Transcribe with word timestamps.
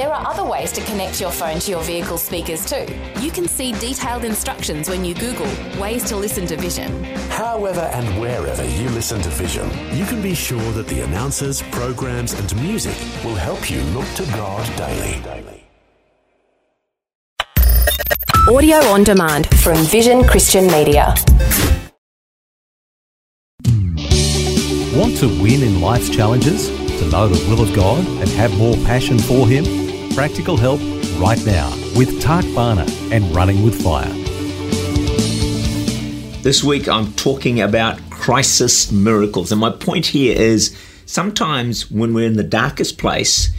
There 0.00 0.14
are 0.14 0.26
other 0.26 0.44
ways 0.44 0.72
to 0.72 0.80
connect 0.84 1.20
your 1.20 1.30
phone 1.30 1.58
to 1.58 1.70
your 1.70 1.82
vehicle 1.82 2.16
speakers 2.16 2.64
too. 2.64 2.86
You 3.20 3.30
can 3.30 3.46
see 3.46 3.72
detailed 3.72 4.24
instructions 4.24 4.88
when 4.88 5.04
you 5.04 5.12
Google 5.14 5.46
ways 5.78 6.04
to 6.04 6.16
listen 6.16 6.46
to 6.46 6.56
Vision. 6.56 7.04
However 7.28 7.80
and 7.80 8.18
wherever 8.18 8.64
you 8.64 8.88
listen 8.88 9.20
to 9.20 9.28
Vision, 9.28 9.68
you 9.94 10.06
can 10.06 10.22
be 10.22 10.34
sure 10.34 10.72
that 10.72 10.86
the 10.86 11.02
announcers, 11.02 11.60
programs, 11.64 12.32
and 12.32 12.62
music 12.62 12.96
will 13.22 13.34
help 13.34 13.70
you 13.70 13.82
look 13.92 14.06
to 14.14 14.24
God 14.32 14.66
daily. 14.74 15.66
Audio 18.48 18.78
on 18.86 19.04
demand 19.04 19.48
from 19.60 19.76
Vision 19.84 20.24
Christian 20.24 20.66
Media. 20.68 21.14
Want 24.96 25.18
to 25.18 25.28
win 25.42 25.62
in 25.62 25.82
life's 25.82 26.08
challenges? 26.08 26.70
To 27.00 27.10
know 27.10 27.28
the 27.28 27.50
will 27.50 27.62
of 27.62 27.74
God 27.76 28.06
and 28.06 28.28
have 28.30 28.56
more 28.56 28.76
passion 28.86 29.18
for 29.18 29.46
Him? 29.46 29.89
Practical 30.14 30.56
help 30.56 30.80
right 31.18 31.42
now 31.46 31.70
with 31.96 32.20
Tak 32.20 32.44
Bhana 32.54 32.84
and 33.12 33.24
Running 33.34 33.62
with 33.62 33.80
Fire. 33.80 34.12
This 36.42 36.64
week 36.64 36.88
I'm 36.88 37.12
talking 37.14 37.60
about 37.60 37.98
crisis 38.10 38.90
miracles. 38.90 39.52
And 39.52 39.60
my 39.60 39.70
point 39.70 40.06
here 40.06 40.36
is 40.36 40.76
sometimes 41.06 41.90
when 41.90 42.12
we're 42.12 42.26
in 42.26 42.36
the 42.36 42.42
darkest 42.42 42.98
place, 42.98 43.50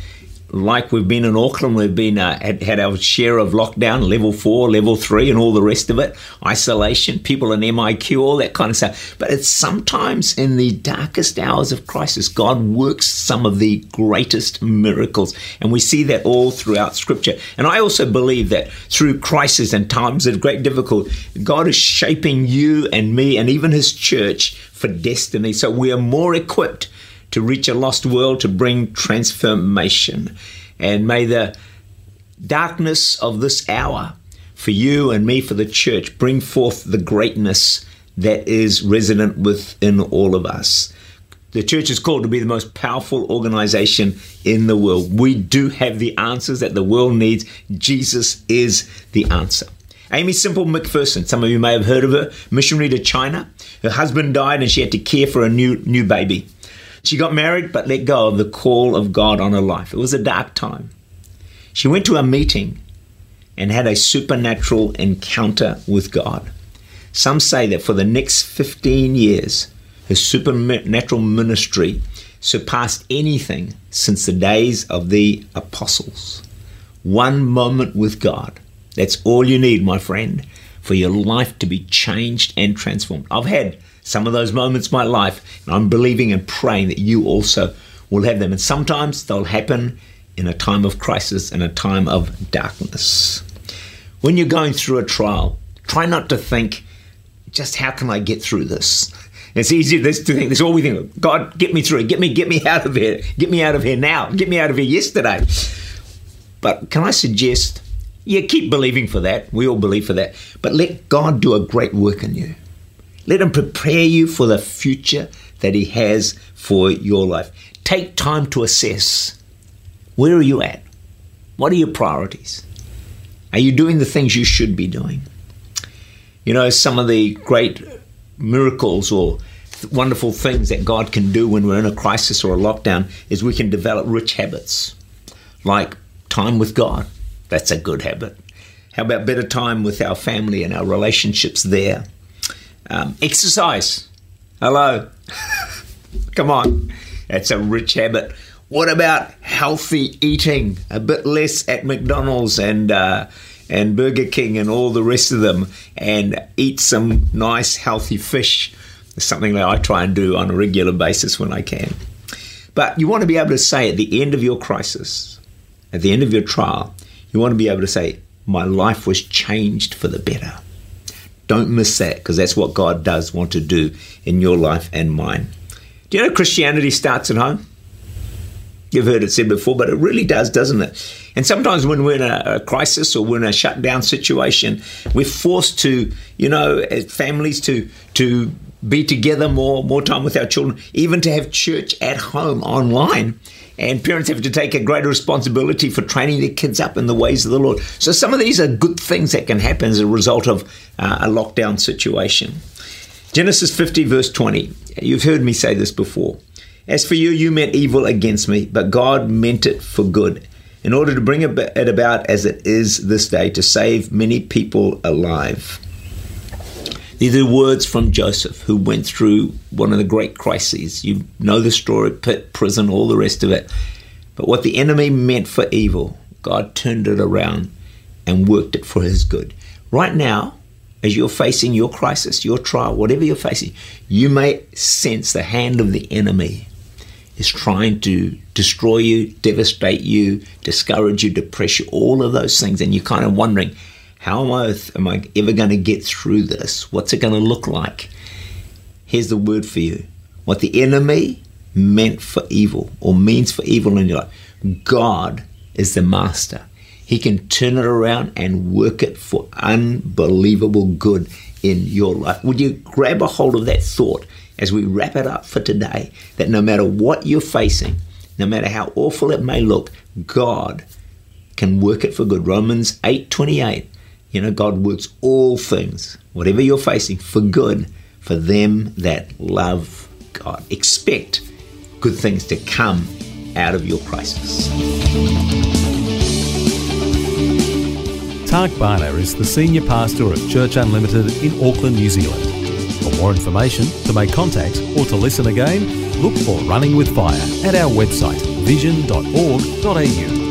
like 0.54 0.92
we've 0.92 1.08
been 1.08 1.26
in 1.26 1.38
Auckland, 1.38 1.76
we've 1.76 1.96
been 1.96 2.18
uh, 2.18 2.38
had, 2.40 2.62
had 2.62 2.80
our 2.80 2.98
share 2.98 3.38
of 3.38 3.52
lockdown, 3.52 4.08
level 4.08 4.34
four, 4.34 4.70
level 4.70 4.96
three, 4.96 5.30
and 5.30 5.40
all 5.40 5.54
the 5.54 5.62
rest 5.62 5.90
of 5.90 5.98
it, 6.00 6.16
isolation, 6.46 7.20
people 7.20 7.54
in 7.54 7.62
MIQ, 7.62 8.20
all 8.20 8.38
that 8.38 8.54
kind 8.54 8.70
of 8.70 8.76
stuff. 8.76 9.16
But 9.18 9.32
it's 9.32 9.48
sometimes 9.48 10.38
in 10.38 10.58
the 10.58 10.72
darkest 10.72 11.40
hours 11.40 11.72
of 11.72 11.88
crisis, 11.88 12.28
God 12.28 12.62
works 12.62 13.08
some 13.08 13.46
of 13.46 13.60
the 13.60 13.80
greatest 13.92 14.62
miracles, 14.62 15.34
and 15.62 15.72
we 15.72 15.80
see 15.80 16.04
that 16.04 16.26
all 16.26 16.52
throughout 16.52 16.96
Scripture. 16.96 17.38
And 17.58 17.66
I 17.66 17.80
also 17.80 18.10
believe 18.10 18.50
that 18.50 18.70
through 18.90 19.20
crisis 19.20 19.74
and 19.74 19.90
times 19.90 20.28
of 20.28 20.42
great 20.42 20.64
difficulty, 20.64 21.12
God 21.44 21.68
is 21.68 21.76
shaping 21.76 22.46
you 22.46 22.88
and 22.92 23.16
me, 23.16 23.38
and 23.38 23.50
even 23.50 23.72
His 23.72 23.94
church 23.94 24.56
for 24.56 24.88
destiny. 24.88 25.54
So 25.54 25.70
we 25.70 25.92
are 25.94 25.98
more 25.98 26.36
equipped 26.36 26.90
to 27.32 27.42
reach 27.42 27.68
a 27.68 27.74
lost 27.74 28.06
world, 28.06 28.40
to 28.42 28.48
bring 28.48 28.94
transformation. 28.94 30.38
And 30.80 31.08
may 31.08 31.26
the 31.26 31.56
darkness 32.46 33.16
of 33.22 33.40
this 33.40 33.68
hour 33.70 34.14
for 34.56 34.72
you 34.72 35.10
and 35.12 35.26
me, 35.26 35.42
for 35.42 35.56
the 35.56 35.66
church, 35.66 36.18
bring 36.20 36.40
forth 36.40 36.84
the 36.84 36.98
greatness 36.98 37.84
that 38.18 38.48
is 38.48 38.84
resident 38.84 39.38
within 39.38 40.00
all 40.00 40.36
of 40.36 40.46
us. 40.46 40.94
The 41.52 41.64
church 41.64 41.90
is 41.90 42.00
called 42.00 42.24
to 42.24 42.30
be 42.30 42.40
the 42.40 42.46
most 42.46 42.74
powerful 42.74 43.30
organization 43.32 44.20
in 44.46 44.68
the 44.68 44.78
world. 44.78 45.20
We 45.20 45.36
do 45.36 45.70
have 45.70 46.00
the 46.00 46.18
answers 46.18 46.62
that 46.62 46.76
the 46.76 46.84
world 46.84 47.16
needs. 47.16 47.46
Jesus 47.72 48.44
is 48.48 48.88
the 49.12 49.26
answer. 49.26 49.68
Aimee 50.14 50.34
Semple 50.34 50.66
McPherson, 50.66 51.26
some 51.26 51.44
of 51.44 51.50
you 51.50 51.60
may 51.60 51.74
have 51.74 51.86
heard 51.86 52.04
of 52.04 52.12
her, 52.12 52.32
missionary 52.52 52.90
to 52.90 53.00
China. 53.00 53.50
Her 53.82 53.90
husband 53.90 54.34
died 54.34 54.62
and 54.62 54.70
she 54.70 54.82
had 54.82 54.92
to 54.92 55.00
care 55.00 55.28
for 55.28 55.44
a 55.44 55.50
new 55.50 55.78
new 55.86 56.06
baby. 56.06 56.48
She 57.04 57.18
got 57.18 57.34
married 57.34 57.72
but 57.72 57.88
let 57.88 58.06
go 58.06 58.28
of 58.28 58.38
the 58.38 58.50
call 58.50 58.96
of 58.96 59.12
God 59.12 59.40
on 59.40 59.54
her 59.54 59.62
life. 59.62 59.94
It 59.94 59.98
was 59.98 60.14
a 60.14 60.24
dark 60.24 60.54
time. 60.54 60.92
She 61.74 61.88
went 61.88 62.06
to 62.06 62.18
a 62.18 62.24
meeting 62.24 62.80
and 63.58 63.72
had 63.72 63.88
a 63.88 63.96
supernatural 63.96 64.92
encounter 64.94 65.80
with 65.88 66.12
God. 66.12 66.52
Some 67.12 67.40
say 67.40 67.68
that 67.68 67.82
for 67.82 67.94
the 67.94 68.04
next 68.04 68.44
15 68.44 69.16
years, 69.16 69.72
her 70.08 70.16
supernatural 70.16 71.22
ministry 71.22 72.02
surpassed 72.40 73.06
anything 73.10 73.74
since 73.90 74.26
the 74.26 74.34
days 74.34 74.90
of 74.90 75.10
the 75.10 75.46
apostles. 75.54 76.44
One 77.04 77.46
moment 77.46 77.96
with 77.96 78.20
God. 78.20 78.60
That's 78.96 79.22
all 79.24 79.48
you 79.48 79.58
need, 79.58 79.84
my 79.84 79.98
friend, 79.98 80.46
for 80.82 80.94
your 80.94 81.10
life 81.10 81.58
to 81.60 81.66
be 81.66 81.86
changed 81.86 82.54
and 82.58 82.76
transformed. 82.76 83.28
I've 83.32 83.46
had 83.46 83.78
some 84.04 84.28
of 84.28 84.34
those 84.34 84.52
moments 84.52 84.88
in 84.88 84.98
my 84.98 85.04
life, 85.04 85.66
and 85.66 85.76
I'm 85.76 85.90
believing 85.90 86.32
and 86.34 86.48
praying 86.48 86.88
that 86.90 87.00
you 87.00 87.26
also 87.26 87.74
will 88.10 88.24
have 88.24 88.40
them. 88.40 88.52
And 88.52 88.60
sometimes 88.60 89.26
they'll 89.26 89.46
happen 89.46 90.00
in 90.38 90.48
a 90.48 90.54
time 90.54 90.86
of 90.86 91.00
crisis 91.00 91.52
and 91.52 91.62
a 91.62 91.70
time 91.70 92.08
of 92.08 92.52
darkness. 92.52 93.44
When 94.22 94.38
you're 94.38 94.48
going 94.48 94.74
through 94.74 94.98
a 94.98 95.06
trial, 95.06 95.58
try 95.88 96.06
not 96.06 96.30
to 96.30 96.38
think, 96.38 96.84
just 97.52 97.76
how 97.76 97.92
can 97.92 98.10
I 98.10 98.20
get 98.20 98.42
through 98.42 98.66
this? 98.66 99.14
It's 99.54 99.72
easy 99.72 100.02
to 100.02 100.14
think, 100.14 100.50
that's 100.50 100.62
all 100.62 100.72
we 100.72 100.82
think, 100.82 101.20
God, 101.20 101.58
get 101.58 101.74
me 101.74 101.82
through 101.82 102.00
it, 102.00 102.08
get 102.08 102.20
me, 102.20 102.34
get 102.34 102.48
me 102.48 102.66
out 102.66 102.86
of 102.86 102.96
here, 102.96 103.22
get 103.38 103.50
me 103.50 103.62
out 103.62 103.76
of 103.76 103.84
here 103.84 103.98
now, 103.98 104.30
get 104.30 104.48
me 104.48 104.58
out 104.60 104.70
of 104.70 104.78
here 104.78 104.86
yesterday. 104.86 105.46
But 106.62 106.90
can 106.90 107.04
I 107.04 107.12
suggest, 107.12 107.82
yeah, 108.24 108.42
keep 108.42 108.70
believing 108.70 109.08
for 109.08 109.20
that. 109.22 109.52
We 109.52 109.68
all 109.68 109.78
believe 109.78 110.06
for 110.06 110.14
that. 110.14 110.36
But 110.62 110.74
let 110.74 111.10
God 111.10 111.42
do 111.42 111.54
a 111.54 111.60
great 111.60 111.94
work 111.94 112.24
in 112.24 112.36
you. 112.36 112.56
Let 113.26 113.42
Him 113.42 113.52
prepare 113.52 114.04
you 114.04 114.28
for 114.28 114.46
the 114.46 114.58
future 114.58 115.30
that 115.60 115.74
He 115.74 115.86
has 115.86 116.34
for 116.54 116.92
your 116.92 117.26
life. 117.26 117.52
Take 117.84 118.16
time 118.16 118.46
to 118.52 118.64
assess 118.64 119.42
where 120.16 120.36
are 120.36 120.42
you 120.42 120.62
at? 120.62 120.84
What 121.58 121.72
are 121.72 121.76
your 121.76 121.88
priorities? 121.88 122.66
Are 123.54 123.60
you 123.60 123.72
doing 123.72 123.98
the 123.98 124.06
things 124.06 124.36
you 124.36 124.46
should 124.46 124.76
be 124.76 124.88
doing? 124.88 125.22
You 126.46 126.54
know, 126.54 126.70
some 126.70 127.00
of 127.00 127.08
the 127.08 127.34
great 127.36 127.82
miracles 128.38 129.12
or 129.12 129.40
wonderful 129.92 130.32
things 130.32 130.70
that 130.70 130.86
God 130.86 131.12
can 131.12 131.32
do 131.32 131.48
when 131.48 131.66
we're 131.66 131.80
in 131.80 131.86
a 131.86 131.96
crisis 131.96 132.44
or 132.44 132.54
a 132.54 132.58
lockdown 132.58 133.12
is 133.30 133.44
we 133.44 133.54
can 133.54 133.70
develop 133.70 134.06
rich 134.08 134.34
habits 134.34 134.96
like 135.64 135.98
time 136.30 136.60
with 136.60 136.74
God. 136.74 137.08
That's 137.52 137.70
a 137.70 137.78
good 137.78 138.02
habit. 138.04 138.38
How 138.94 139.04
about 139.04 139.26
better 139.26 139.46
time 139.46 139.84
with 139.84 140.02
our 140.02 140.16
family 140.16 140.64
and 140.64 140.74
our 140.74 140.86
relationships 140.86 141.64
there? 141.64 142.06
Um, 142.90 143.18
exercise. 143.22 144.08
Hello. 144.62 145.10
Come 146.36 146.50
on. 146.50 146.94
That's 147.28 147.52
a 147.52 147.60
rich 147.60 147.96
habit. 147.96 148.32
What 148.70 148.88
about 148.88 149.32
healthy 149.42 150.18
eating? 150.26 150.78
A 150.90 151.02
bit 151.02 151.26
less 151.26 151.68
at 151.68 151.86
McDonald's 151.86 152.58
and 152.58 152.90
uh, 152.90 153.28
and 153.70 153.98
Burger 153.98 154.28
King 154.28 154.58
and 154.58 154.70
all 154.70 154.92
the 154.92 155.04
rest 155.04 155.34
of 155.34 155.42
them, 155.42 155.68
and 155.98 156.42
eat 156.56 156.80
some 156.80 157.28
nice 157.34 157.76
healthy 157.76 158.16
fish. 158.16 158.74
It's 159.18 159.26
something 159.26 159.56
that 159.56 159.68
I 159.68 159.76
try 159.76 160.06
and 160.06 160.16
do 160.16 160.38
on 160.38 160.50
a 160.50 160.56
regular 160.56 160.94
basis 160.94 161.38
when 161.38 161.52
I 161.52 161.64
can. 161.64 161.94
But 162.76 162.98
you 162.98 163.10
want 163.10 163.22
to 163.22 163.28
be 163.28 163.36
able 163.36 163.50
to 163.50 163.58
say 163.58 163.90
at 163.90 163.98
the 163.98 164.22
end 164.22 164.34
of 164.34 164.42
your 164.42 164.58
crisis, 164.58 165.38
at 165.92 166.02
the 166.02 166.14
end 166.14 166.24
of 166.24 166.32
your 166.32 166.44
trial, 166.44 166.96
you 167.32 167.40
want 167.40 167.52
to 167.52 167.58
be 167.58 167.70
able 167.70 167.82
to 167.82 167.88
say, 167.88 168.20
"My 168.46 168.64
life 168.64 169.08
was 169.08 169.22
changed 169.22 169.94
for 169.94 170.08
the 170.08 170.20
better." 170.20 170.54
Don't 171.48 171.70
miss 171.70 171.98
that 171.98 172.18
because 172.18 172.38
that's 172.38 172.56
what 172.56 172.74
God 172.74 173.04
does 173.04 173.34
want 173.34 173.52
to 173.52 173.60
do 173.60 173.92
in 174.24 174.40
your 174.40 174.56
life 174.56 174.90
and 174.94 175.12
mine. 175.12 175.50
Do 176.10 176.18
you 176.18 176.28
know 176.28 176.34
Christianity 176.34 176.92
starts 176.92 177.30
at 177.30 177.38
home? 177.38 177.66
You've 178.92 179.06
heard 179.06 179.24
it 179.24 179.32
said 179.32 179.48
before, 179.48 179.76
but 179.76 179.90
it 179.90 179.96
really 179.96 180.26
does, 180.26 180.50
doesn't 180.50 180.82
it? 180.82 181.16
And 181.36 181.48
sometimes 181.48 181.86
when 181.86 182.04
we're 182.04 182.18
in 182.18 182.22
a, 182.22 182.44
a, 182.46 182.60
crisis 182.60 183.16
or 183.16 183.26
we're 183.26 183.38
in 183.38 183.46
a 183.46 183.54
shutdown 183.54 184.02
situation, 184.02 184.82
we're 185.14 185.26
forced 185.26 185.80
to, 185.80 186.12
you 186.38 186.50
know, 186.50 186.80
as 186.80 187.06
families 187.14 187.62
to 187.62 187.90
to 188.16 188.52
be 188.88 189.04
together 189.04 189.48
more, 189.48 189.84
more 189.84 190.02
time 190.02 190.24
with 190.24 190.38
our 190.38 190.46
children, 190.46 190.82
even 190.94 191.22
to 191.22 191.32
have 191.32 191.52
church 191.52 191.96
at 192.02 192.18
home 192.18 192.64
online 192.64 193.40
and 193.82 194.04
parents 194.04 194.30
have 194.30 194.44
to 194.44 194.50
take 194.52 194.76
a 194.76 194.80
greater 194.80 195.08
responsibility 195.08 195.90
for 195.90 196.04
training 196.04 196.40
their 196.40 196.54
kids 196.54 196.80
up 196.80 196.98
in 196.98 197.08
the 197.08 197.16
ways 197.16 197.46
of 197.46 197.52
the 197.52 197.60
Lord. 197.60 197.80
So 198.00 198.12
some 198.12 198.32
of 198.32 198.40
these 198.40 198.60
are 198.60 198.68
good 198.68 199.00
things 199.00 199.32
that 199.32 199.48
can 199.48 199.60
happen 199.60 199.90
as 199.90 200.00
a 200.00 200.06
result 200.06 200.48
of 200.48 200.64
uh, 201.00 201.18
a 201.22 201.28
lockdown 201.28 201.80
situation. 201.80 202.54
Genesis 203.34 203.76
50, 203.76 204.04
verse 204.04 204.32
20. 204.32 204.72
You've 205.02 205.24
heard 205.24 205.42
me 205.42 205.52
say 205.52 205.74
this 205.74 205.92
before. 205.92 206.38
As 206.88 207.08
for 207.08 207.16
you, 207.16 207.32
you 207.32 207.52
meant 207.52 207.74
evil 207.74 208.06
against 208.06 208.48
me, 208.48 208.66
but 208.66 208.92
God 208.92 209.32
meant 209.32 209.66
it 209.66 209.82
for 209.82 210.04
good, 210.04 210.48
in 210.84 210.94
order 210.94 211.16
to 211.16 211.22
bring 211.22 211.42
it 211.42 211.90
about 211.90 212.30
as 212.30 212.46
it 212.46 212.68
is 212.68 213.08
this 213.08 213.30
day, 213.30 213.50
to 213.50 213.64
save 213.64 214.12
many 214.12 214.42
people 214.42 215.02
alive. 215.04 215.80
These 217.22 217.36
are 217.36 217.46
words 217.46 217.86
from 217.86 218.12
Joseph, 218.12 218.64
who 218.64 218.76
went 218.76 219.06
through 219.06 219.50
one 219.70 219.92
of 219.92 220.00
the 220.00 220.04
great 220.04 220.40
crises. 220.40 221.06
You 221.06 221.24
know 221.38 221.60
the 221.60 221.70
story 221.70 222.10
pit, 222.10 222.52
prison, 222.52 222.90
all 222.90 223.08
the 223.08 223.16
rest 223.16 223.44
of 223.44 223.52
it. 223.52 223.72
But 224.36 224.48
what 224.48 224.64
the 224.64 224.78
enemy 224.78 225.12
meant 225.12 225.48
for 225.48 225.68
evil, 225.72 226.18
God 226.42 226.74
turned 226.74 227.08
it 227.08 227.20
around 227.20 227.72
and 228.26 228.50
worked 228.50 228.76
it 228.76 228.88
for 228.88 229.04
his 229.04 229.24
good. 229.24 229.54
Right 229.92 230.16
now, 230.16 230.56
as 231.04 231.16
you're 231.16 231.30
facing 231.30 231.76
your 231.76 231.92
crisis, 231.92 232.44
your 232.44 232.58
trial, 232.58 232.96
whatever 232.96 233.24
you're 233.24 233.36
facing, 233.36 233.74
you 234.08 234.28
may 234.28 234.66
sense 234.74 235.32
the 235.32 235.44
hand 235.44 235.80
of 235.80 235.92
the 235.92 236.12
enemy 236.12 236.70
is 237.38 237.48
trying 237.48 238.00
to 238.00 238.36
destroy 238.56 238.98
you, 238.98 239.28
devastate 239.44 240.02
you, 240.02 240.44
discourage 240.62 241.24
you, 241.24 241.30
depress 241.30 241.78
you, 241.78 241.86
all 241.92 242.24
of 242.24 242.34
those 242.34 242.60
things. 242.60 242.82
And 242.82 242.96
you're 242.96 243.04
kind 243.04 243.26
of 243.26 243.38
wondering, 243.38 243.76
how 244.22 244.46
am 244.46 244.52
I, 244.52 244.76
am 244.96 245.08
I 245.08 245.24
ever 245.36 245.52
going 245.52 245.70
to 245.70 245.78
get 245.78 246.04
through 246.06 246.44
this? 246.44 246.92
What's 246.92 247.12
it 247.12 247.18
going 247.18 247.34
to 247.34 247.40
look 247.40 247.66
like? 247.66 248.12
Here's 249.04 249.30
the 249.30 249.38
word 249.38 249.66
for 249.66 249.80
you 249.80 250.06
what 250.46 250.60
the 250.60 250.80
enemy 250.80 251.42
meant 251.74 252.22
for 252.22 252.44
evil 252.50 252.92
or 253.00 253.16
means 253.16 253.52
for 253.52 253.64
evil 253.64 253.98
in 253.98 254.08
your 254.08 254.20
life, 254.20 254.34
God 254.84 255.44
is 255.74 255.96
the 255.96 256.04
master. 256.04 256.68
He 257.04 257.18
can 257.18 257.48
turn 257.48 257.80
it 257.80 257.86
around 257.86 258.34
and 258.36 258.72
work 258.72 259.02
it 259.02 259.18
for 259.18 259.48
unbelievable 259.54 260.86
good 260.86 261.28
in 261.64 261.80
your 261.88 262.14
life. 262.14 262.44
Would 262.44 262.60
you 262.60 262.74
grab 262.74 263.24
a 263.24 263.28
hold 263.28 263.56
of 263.56 263.66
that 263.66 263.82
thought 263.82 264.28
as 264.60 264.72
we 264.72 264.86
wrap 264.86 265.16
it 265.16 265.26
up 265.26 265.46
for 265.46 265.62
today? 265.62 266.12
That 266.38 266.50
no 266.50 266.62
matter 266.62 266.86
what 266.86 267.26
you're 267.26 267.42
facing, 267.42 267.96
no 268.38 268.46
matter 268.46 268.70
how 268.70 268.94
awful 268.96 269.32
it 269.32 269.42
may 269.42 269.62
look, 269.62 269.92
God 270.28 270.86
can 271.56 271.82
work 271.82 272.04
it 272.04 272.14
for 272.14 272.24
good. 272.24 272.46
Romans 272.46 273.00
8:28. 273.04 273.88
You 274.32 274.42
know, 274.42 274.52
God 274.52 274.78
works 274.78 275.10
all 275.20 275.58
things, 275.58 276.18
whatever 276.34 276.62
you're 276.62 276.78
facing, 276.78 277.18
for 277.18 277.42
good 277.42 277.92
for 278.22 278.36
them 278.36 278.94
that 278.96 279.28
love 279.40 280.08
God. 280.34 280.64
Expect 280.70 281.42
good 282.00 282.18
things 282.18 282.46
to 282.48 282.56
come 282.56 283.06
out 283.58 283.76
of 283.76 283.86
your 283.86 284.00
crisis. 284.00 284.70
Tak 288.50 288.72
Bhana 288.78 289.12
is 289.18 289.36
the 289.36 289.46
Senior 289.46 289.82
Pastor 289.82 290.26
of 290.26 290.50
Church 290.50 290.78
Unlimited 290.78 291.44
in 291.44 291.54
Auckland, 291.66 291.96
New 291.96 292.10
Zealand. 292.10 292.44
For 293.04 293.16
more 293.22 293.32
information, 293.32 293.86
to 294.06 294.14
make 294.14 294.32
contact, 294.32 294.78
or 294.98 295.06
to 295.06 295.16
listen 295.16 295.48
again, 295.48 295.88
look 296.22 296.38
for 296.38 296.58
Running 296.64 296.96
with 296.96 297.14
Fire 297.16 297.42
at 297.66 297.76
our 297.76 297.90
website 297.90 298.40
vision.org.au. 298.64 300.51